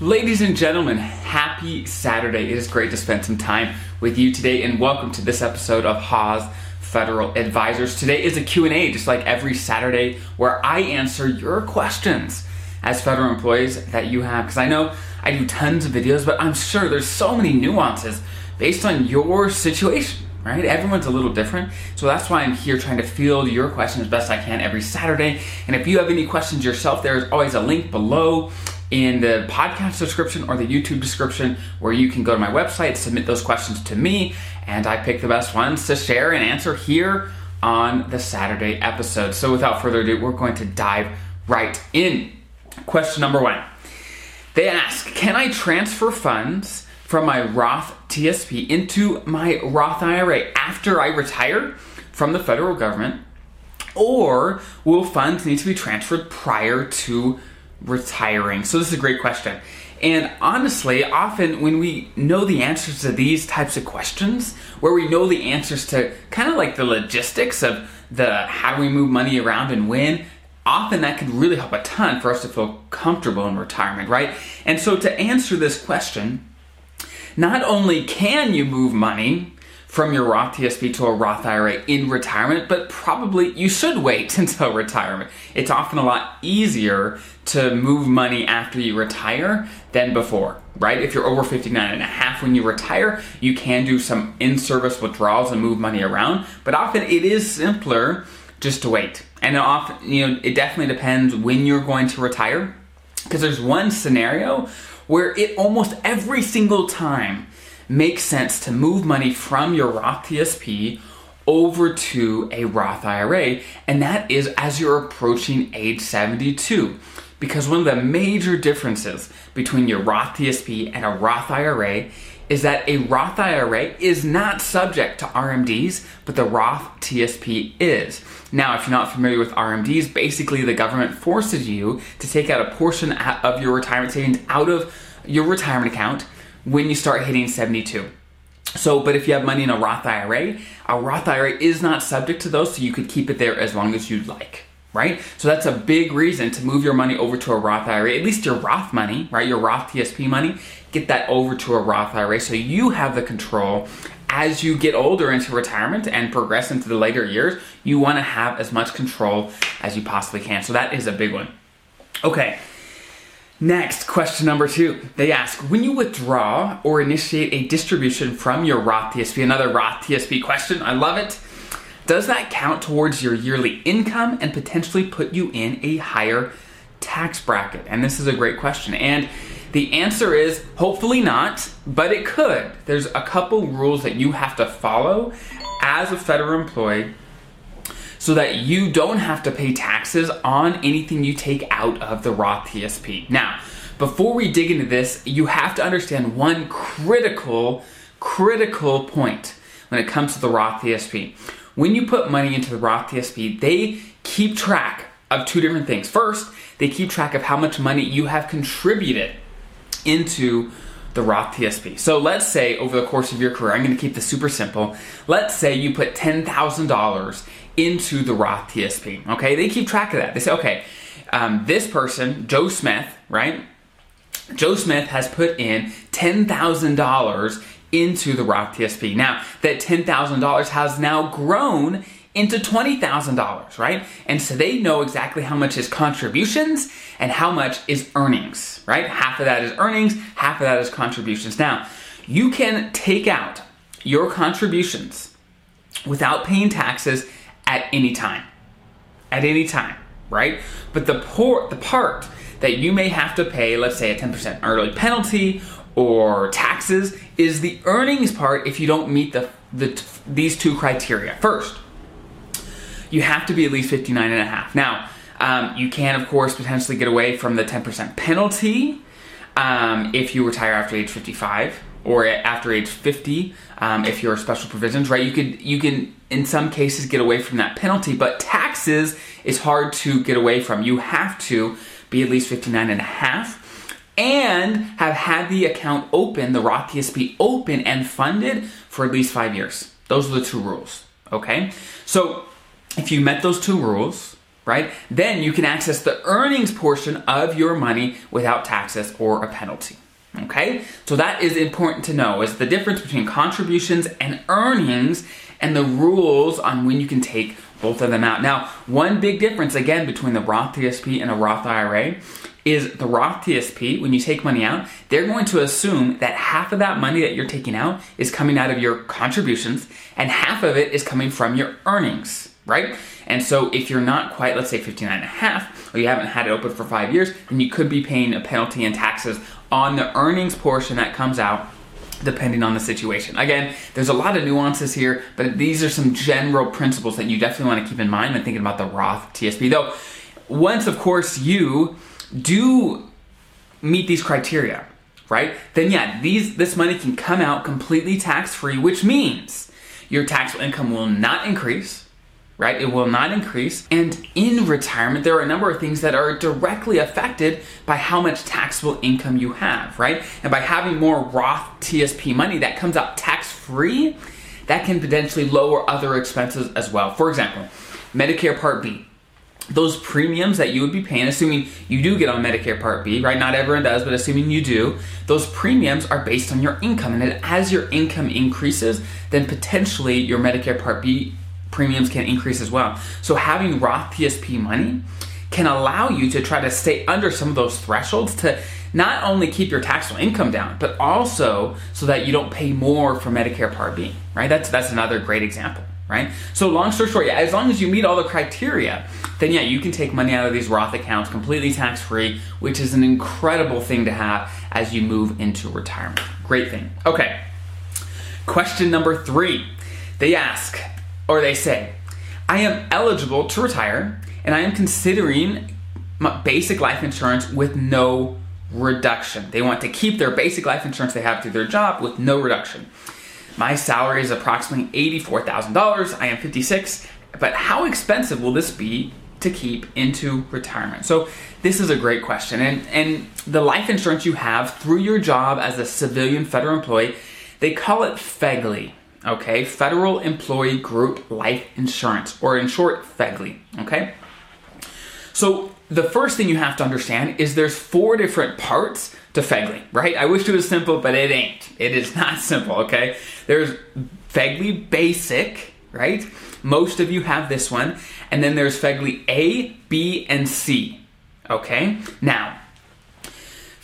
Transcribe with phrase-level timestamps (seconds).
[0.00, 2.52] Ladies and gentlemen, happy Saturday.
[2.52, 5.84] It is great to spend some time with you today and welcome to this episode
[5.84, 6.44] of Haws
[6.78, 7.98] Federal Advisors.
[7.98, 12.46] Today is a Q&A just like every Saturday where I answer your questions
[12.84, 16.40] as federal employees that you have because I know I do tons of videos, but
[16.40, 18.22] I'm sure there's so many nuances
[18.56, 20.64] based on your situation right?
[20.64, 21.72] Everyone's a little different.
[21.96, 24.80] So that's why I'm here trying to field your questions as best I can every
[24.80, 25.40] Saturday.
[25.66, 28.50] And if you have any questions yourself, there's always a link below
[28.90, 32.96] in the podcast description or the YouTube description where you can go to my website,
[32.96, 34.34] submit those questions to me,
[34.66, 37.30] and I pick the best ones to share and answer here
[37.62, 39.34] on the Saturday episode.
[39.34, 41.08] So without further ado, we're going to dive
[41.46, 42.32] right in.
[42.86, 43.62] Question number one.
[44.54, 51.00] They ask, can I transfer funds from my Roth TSP into my Roth IRA after
[51.00, 51.72] I retire
[52.12, 53.22] from the federal government?
[53.94, 57.40] Or will funds need to be transferred prior to
[57.80, 58.64] retiring?
[58.64, 59.60] So, this is a great question.
[60.02, 65.08] And honestly, often when we know the answers to these types of questions, where we
[65.08, 69.10] know the answers to kind of like the logistics of the how do we move
[69.10, 70.24] money around and when,
[70.64, 74.34] often that can really help a ton for us to feel comfortable in retirement, right?
[74.64, 76.48] And so to answer this question,
[77.36, 79.54] not only can you move money
[79.88, 84.36] from your Roth TSP to a Roth IRA in retirement, but probably you should wait
[84.38, 85.30] until retirement.
[85.54, 91.02] It's often a lot easier to move money after you retire than before, right?
[91.02, 95.00] If you're over 59 and a half when you retire, you can do some in-service
[95.00, 98.26] withdrawals and move money around, but often it is simpler
[98.60, 99.24] just to wait.
[99.40, 102.74] And it often, you know, it definitely depends when you're going to retire
[103.24, 104.68] because there's one scenario
[105.06, 107.46] where it almost every single time
[107.88, 111.00] makes sense to move money from your Roth TSP
[111.46, 116.98] over to a Roth IRA, and that is as you're approaching age 72.
[117.40, 122.10] Because one of the major differences between your Roth TSP and a Roth IRA
[122.48, 128.22] is that a Roth IRA is not subject to RMDs, but the Roth TSP is.
[128.50, 132.60] Now, if you're not familiar with RMDs, basically the government forces you to take out
[132.60, 134.94] a portion of your retirement savings out of
[135.26, 136.24] your retirement account
[136.64, 138.10] when you start hitting 72.
[138.74, 142.02] So, but if you have money in a Roth IRA, a Roth IRA is not
[142.02, 145.20] subject to those, so you could keep it there as long as you'd like, right?
[145.38, 148.24] So that's a big reason to move your money over to a Roth IRA, at
[148.24, 149.48] least your Roth money, right?
[149.48, 150.56] Your Roth TSP money,
[150.92, 153.88] get that over to a Roth IRA so you have the control
[154.30, 157.60] as you get older into retirement and progress into the later years.
[157.84, 160.62] You want to have as much control as you possibly can.
[160.62, 161.48] So that is a big one.
[162.22, 162.58] Okay,
[163.60, 165.00] Next, question number two.
[165.16, 170.04] They ask When you withdraw or initiate a distribution from your Roth TSP, another Roth
[170.04, 171.40] TSP question, I love it.
[172.06, 176.52] Does that count towards your yearly income and potentially put you in a higher
[177.00, 177.84] tax bracket?
[177.88, 178.94] And this is a great question.
[178.94, 179.28] And
[179.72, 182.70] the answer is hopefully not, but it could.
[182.86, 185.32] There's a couple rules that you have to follow
[185.82, 187.12] as a federal employee
[188.18, 192.32] so that you don't have to pay taxes on anything you take out of the
[192.32, 193.28] Roth TSP.
[193.30, 193.60] Now,
[193.98, 197.84] before we dig into this, you have to understand one critical,
[198.20, 199.54] critical point
[199.88, 201.34] when it comes to the Roth TSP.
[201.74, 206.08] When you put money into the Roth TSP, they keep track of two different things.
[206.08, 209.32] First, they keep track of how much money you have contributed
[210.04, 210.70] into
[211.14, 211.98] the Roth TSP.
[211.98, 214.48] So let's say over the course of your career, I'm going to keep this super
[214.48, 214.96] simple.
[215.26, 219.26] Let's say you put $10,000 into the Roth TSP.
[219.28, 220.34] Okay, they keep track of that.
[220.34, 220.84] They say, okay,
[221.32, 223.62] um, this person, Joe Smith, right?
[224.54, 229.16] Joe Smith has put in $10,000 into the Roth TSP.
[229.16, 232.04] Now, that $10,000 has now grown
[232.38, 234.04] into $20,000, right?
[234.26, 236.88] And so they know exactly how much is contributions
[237.18, 239.08] and how much is earnings, right?
[239.08, 241.58] Half of that is earnings, half of that is contributions.
[241.58, 241.88] Now,
[242.26, 243.62] you can take out
[244.04, 245.34] your contributions
[246.06, 247.26] without paying taxes
[247.66, 248.44] at any time.
[249.32, 249.96] At any time,
[250.30, 250.60] right?
[250.92, 252.26] But the, por- the part
[252.60, 255.60] that you may have to pay, let's say a 10% early penalty
[255.94, 261.36] or taxes, is the earnings part if you don't meet the, the these two criteria.
[261.36, 261.76] First,
[263.10, 264.74] you have to be at least 59 and a half.
[264.74, 265.08] Now,
[265.40, 269.00] um, you can, of course, potentially get away from the 10% penalty
[269.56, 274.70] um, if you retire after age 55 or after age 50 um, if you're special
[274.70, 275.22] provisions right?
[275.22, 279.60] You could you can in some cases get away from that penalty but taxes is
[279.60, 280.82] hard to get away from.
[280.82, 281.76] You have to
[282.10, 283.64] be at least 59 and a half
[284.16, 289.32] and have had the account open the roth tsp open and funded for at least
[289.32, 289.92] five years.
[290.08, 291.72] Those are the two rules okay?
[292.06, 292.44] So
[292.98, 294.36] if you met those two rules
[294.68, 294.90] right?
[295.10, 299.96] Then you can access the earnings portion of your money without taxes or a penalty.
[300.42, 300.84] Okay?
[301.06, 305.26] So that is important to know is the difference between contributions and earnings
[305.58, 308.42] and the rules on when you can take both of them out.
[308.42, 312.16] Now, one big difference again between the Roth TSP and a Roth IRA
[312.66, 316.72] is the Roth TSP, when you take money out, they're going to assume that half
[316.72, 320.62] of that money that you're taking out is coming out of your contributions and half
[320.62, 322.94] of it is coming from your earnings, right?
[323.26, 326.26] And so if you're not quite, let's say 59 and a half, or you haven't
[326.26, 329.40] had it open for five years, then you could be paying a penalty and taxes
[329.72, 331.66] on the earnings portion that comes out
[332.24, 333.38] depending on the situation.
[333.38, 337.38] Again, there's a lot of nuances here, but these are some general principles that you
[337.38, 339.70] definitely want to keep in mind when thinking about the Roth TSP.
[339.70, 339.94] Though,
[340.48, 341.96] once, of course, you
[342.40, 343.08] do
[343.80, 344.86] meet these criteria,
[345.28, 345.54] right?
[345.74, 349.70] Then yeah, these this money can come out completely tax-free, which means
[350.08, 352.07] your taxable income will not increase,
[352.58, 352.80] right?
[352.80, 353.86] It will not increase.
[353.90, 358.20] And in retirement, there are a number of things that are directly affected by how
[358.20, 360.22] much taxable income you have, right?
[360.42, 364.16] And by having more Roth TSP money that comes out tax-free,
[364.66, 367.14] that can potentially lower other expenses as well.
[367.14, 367.68] For example,
[368.12, 369.06] Medicare Part B
[369.70, 373.20] those premiums that you would be paying, assuming you do get on Medicare Part B,
[373.20, 373.38] right?
[373.38, 377.20] Not everyone does, but assuming you do, those premiums are based on your income.
[377.20, 381.34] And as your income increases, then potentially your Medicare Part B
[381.78, 383.00] premiums can increase as well.
[383.22, 385.00] So having Roth TSP money
[385.52, 388.60] can allow you to try to stay under some of those thresholds to
[388.92, 393.14] not only keep your taxable income down, but also so that you don't pay more
[393.20, 394.48] for Medicare Part B, right?
[394.48, 396.30] That's that's another great example right?
[396.54, 399.06] So long story short, yeah, as long as you meet all the criteria,
[399.40, 402.80] then yeah, you can take money out of these Roth accounts completely tax free, which
[402.80, 406.22] is an incredible thing to have as you move into retirement.
[406.44, 406.90] Great thing.
[407.04, 407.38] Okay.
[408.46, 409.66] Question number three.
[410.18, 410.80] They ask,
[411.28, 411.92] or they say,
[412.48, 415.76] I am eligible to retire and I am considering
[416.44, 418.38] basic life insurance with no
[418.72, 419.50] reduction.
[419.50, 422.40] They want to keep their basic life insurance they have through their job with no
[422.40, 422.86] reduction.
[423.56, 424.86] My salary is approximately
[425.20, 426.20] $84,000.
[426.20, 427.08] I am 56,
[427.38, 431.04] but how expensive will this be to keep into retirement?
[431.04, 431.28] So
[431.62, 432.60] this is a great question.
[432.60, 437.16] And, and the life insurance you have through your job as a civilian federal employee,
[437.60, 438.92] they call it FEGLI,
[439.24, 439.64] okay?
[439.64, 444.14] Federal Employee Group Life Insurance, or in short, FEGLI, okay?
[445.32, 449.82] So the first thing you have to understand is there's four different parts to FEGLI,
[449.92, 450.16] right?
[450.16, 451.70] I wish it was simple, but it ain't.
[451.78, 453.16] It is not simple, okay?
[453.46, 453.76] There's
[454.32, 456.26] FEGLI Basic, right?
[456.62, 457.98] Most of you have this one.
[458.30, 461.00] And then there's FEGLI A, B, and C,
[461.48, 461.98] okay?
[462.20, 462.58] Now,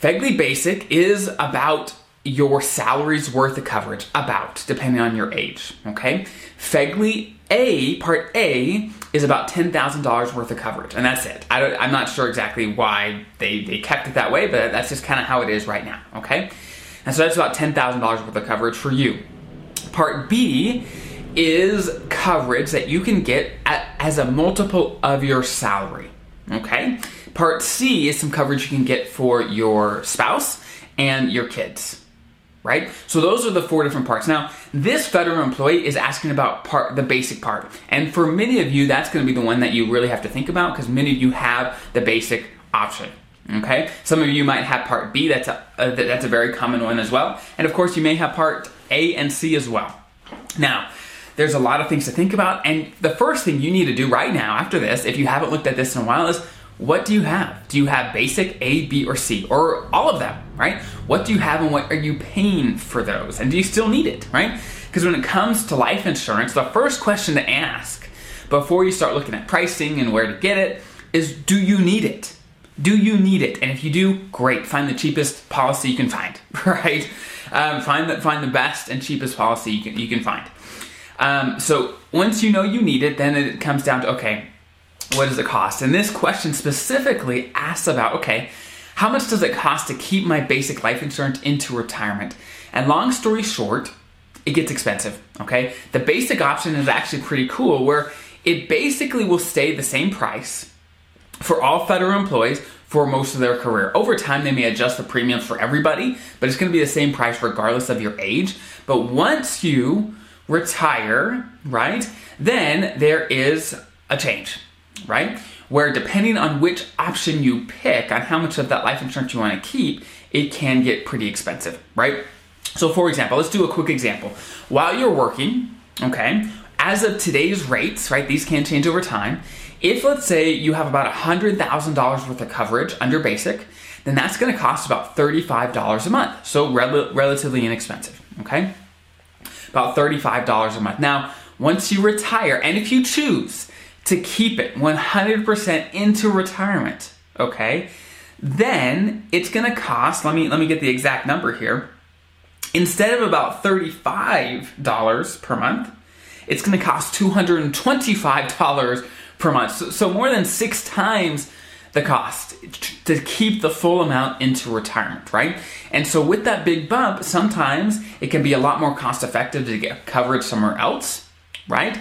[0.00, 1.94] FEGLI Basic is about
[2.24, 6.24] your salary's worth of coverage, about, depending on your age, okay?
[6.58, 11.44] FEGLI A, Part A, is about $10,000 worth of coverage, and that's it.
[11.50, 15.04] I am not sure exactly why they, they kept it that way, but that's just
[15.04, 16.50] kind of how it is right now, okay?
[17.04, 19.18] And so that's about $10,000 worth of coverage for you.
[19.90, 20.86] Part B
[21.34, 26.10] is coverage that you can get at, as a multiple of your salary,
[26.50, 27.00] okay?
[27.34, 30.64] Part C is some coverage you can get for your spouse
[30.96, 32.01] and your kids
[32.62, 32.90] right?
[33.06, 34.28] So those are the four different parts.
[34.28, 37.70] Now, this federal employee is asking about part the basic part.
[37.88, 40.22] And for many of you, that's going to be the one that you really have
[40.22, 43.10] to think about because many of you have the basic option.
[43.54, 43.90] Okay?
[44.04, 46.98] Some of you might have part B, that's a, uh, that's a very common one
[46.98, 47.40] as well.
[47.58, 50.00] And of course, you may have part A and C as well.
[50.58, 50.90] Now,
[51.36, 53.94] there's a lot of things to think about, and the first thing you need to
[53.94, 56.38] do right now after this, if you haven't looked at this in a while, is
[56.78, 57.66] what do you have?
[57.68, 60.80] Do you have basic A, B, or C, or all of them, right?
[61.08, 63.40] What do you have and what are you paying for those?
[63.40, 64.60] And do you still need it, right?
[64.86, 68.08] Because when it comes to life insurance, the first question to ask
[68.48, 70.80] before you start looking at pricing and where to get it
[71.12, 72.36] is do you need it?
[72.80, 73.60] Do you need it?
[73.60, 74.64] And if you do, great.
[74.64, 77.08] Find the cheapest policy you can find, right?
[77.50, 80.48] Um, find the find the best and cheapest policy you can you can find.
[81.18, 84.46] Um, so once you know you need it, then it comes down to okay,
[85.14, 85.82] what does it cost?
[85.82, 88.50] And this question specifically asks about okay,
[88.94, 92.36] how much does it cost to keep my basic life insurance into retirement?
[92.72, 93.92] And long story short,
[94.46, 95.74] it gets expensive, okay?
[95.92, 98.12] The basic option is actually pretty cool where
[98.44, 100.72] it basically will stay the same price
[101.32, 103.90] for all federal employees for most of their career.
[103.94, 107.12] Over time, they may adjust the premiums for everybody, but it's gonna be the same
[107.12, 108.56] price regardless of your age.
[108.86, 110.14] But once you
[110.48, 112.08] retire, right,
[112.38, 113.74] then there is
[114.10, 114.58] a change
[115.06, 115.38] right?
[115.72, 119.40] Where depending on which option you pick on how much of that life insurance you
[119.40, 122.24] want to keep, it can get pretty expensive, right?
[122.76, 124.28] So, for example, let's do a quick example.
[124.68, 126.46] While you're working, okay,
[126.78, 129.40] as of today's rates, right, these can change over time.
[129.80, 133.66] if let's say you have about $100,000 worth of coverage under basic,
[134.04, 136.46] then that's going to cost about $35 a month.
[136.46, 138.74] So rel- relatively inexpensive, okay?
[139.70, 141.00] About $35 a month.
[141.00, 143.70] Now, once you retire, and if you choose
[144.06, 147.90] to keep it 100% into retirement, okay,
[148.40, 151.88] then it's going to cost, let me let me get the exact number here.
[152.74, 155.90] Instead of about $35 per month,
[156.46, 159.72] it's going to cost $225 per month.
[159.72, 161.52] So, so more than 6 times
[161.92, 162.56] the cost
[163.04, 165.58] to keep the full amount into retirement, right?
[165.90, 169.66] And so with that big bump, sometimes it can be a lot more cost effective
[169.66, 171.28] to get coverage somewhere else,
[171.68, 171.98] right?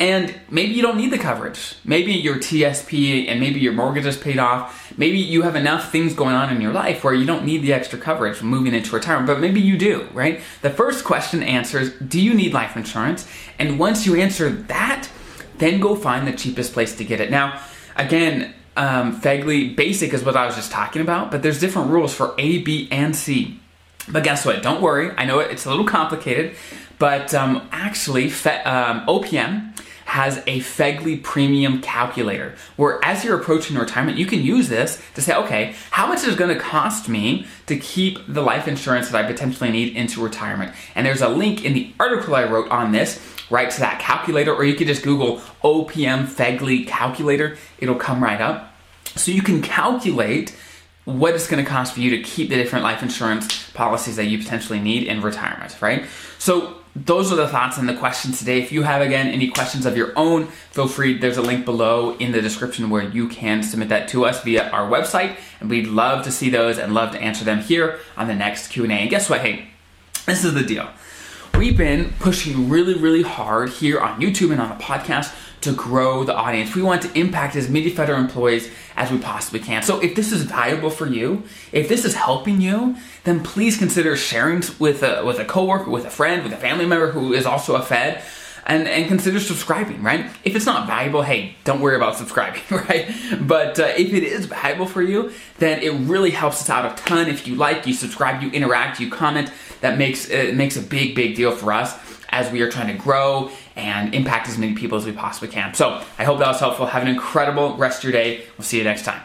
[0.00, 1.76] And maybe you don't need the coverage.
[1.84, 4.96] Maybe your TSP and maybe your mortgage is paid off.
[4.96, 7.74] Maybe you have enough things going on in your life where you don't need the
[7.74, 10.40] extra coverage moving into retirement, but maybe you do, right?
[10.62, 13.28] The first question answers Do you need life insurance?
[13.58, 15.10] And once you answer that,
[15.58, 17.30] then go find the cheapest place to get it.
[17.30, 17.60] Now,
[17.94, 22.14] again, um, FEGLI Basic is what I was just talking about, but there's different rules
[22.14, 23.60] for A, B, and C.
[24.08, 24.62] But guess what?
[24.62, 25.10] Don't worry.
[25.18, 26.56] I know it's a little complicated,
[26.98, 29.74] but um, actually, Fe- um, OPM
[30.10, 35.22] has a FEGLI premium calculator where as you're approaching retirement, you can use this to
[35.22, 39.08] say, okay, how much is it going to cost me to keep the life insurance
[39.08, 40.74] that I potentially need into retirement?
[40.96, 44.52] And there's a link in the article I wrote on this right to that calculator,
[44.52, 47.56] or you could just Google OPM FEGLI calculator.
[47.78, 48.74] It'll come right up.
[49.14, 50.56] So you can calculate
[51.04, 54.24] what it's going to cost for you to keep the different life insurance policies that
[54.24, 56.04] you potentially need in retirement, right?
[56.40, 58.60] So those are the thoughts and the questions today.
[58.60, 61.18] If you have again any questions of your own, feel free.
[61.18, 64.68] There's a link below in the description where you can submit that to us via
[64.70, 68.26] our website, and we'd love to see those and love to answer them here on
[68.26, 68.96] the next Q and A.
[68.96, 69.40] And guess what?
[69.40, 69.68] Hey,
[70.26, 70.88] this is the deal.
[71.56, 76.24] We've been pushing really, really hard here on YouTube and on the podcast to grow
[76.24, 76.74] the audience.
[76.74, 79.82] We want to impact as many federal employees as we possibly can.
[79.82, 84.16] So if this is valuable for you, if this is helping you, then please consider
[84.16, 87.46] sharing with a with a coworker, with a friend, with a family member who is
[87.46, 88.22] also a Fed.
[88.66, 90.30] And, and consider subscribing, right?
[90.44, 93.10] If it's not valuable, hey, don't worry about subscribing, right?
[93.40, 96.94] But uh, if it is valuable for you, then it really helps us out a
[97.02, 97.26] ton.
[97.26, 99.50] If you like, you subscribe, you interact, you comment,
[99.80, 101.98] that makes it makes a big, big deal for us
[102.28, 103.50] as we are trying to grow
[103.80, 105.74] and impact as many people as we possibly can.
[105.74, 106.86] So I hope that was helpful.
[106.86, 108.44] Have an incredible rest of your day.
[108.56, 109.22] We'll see you next time.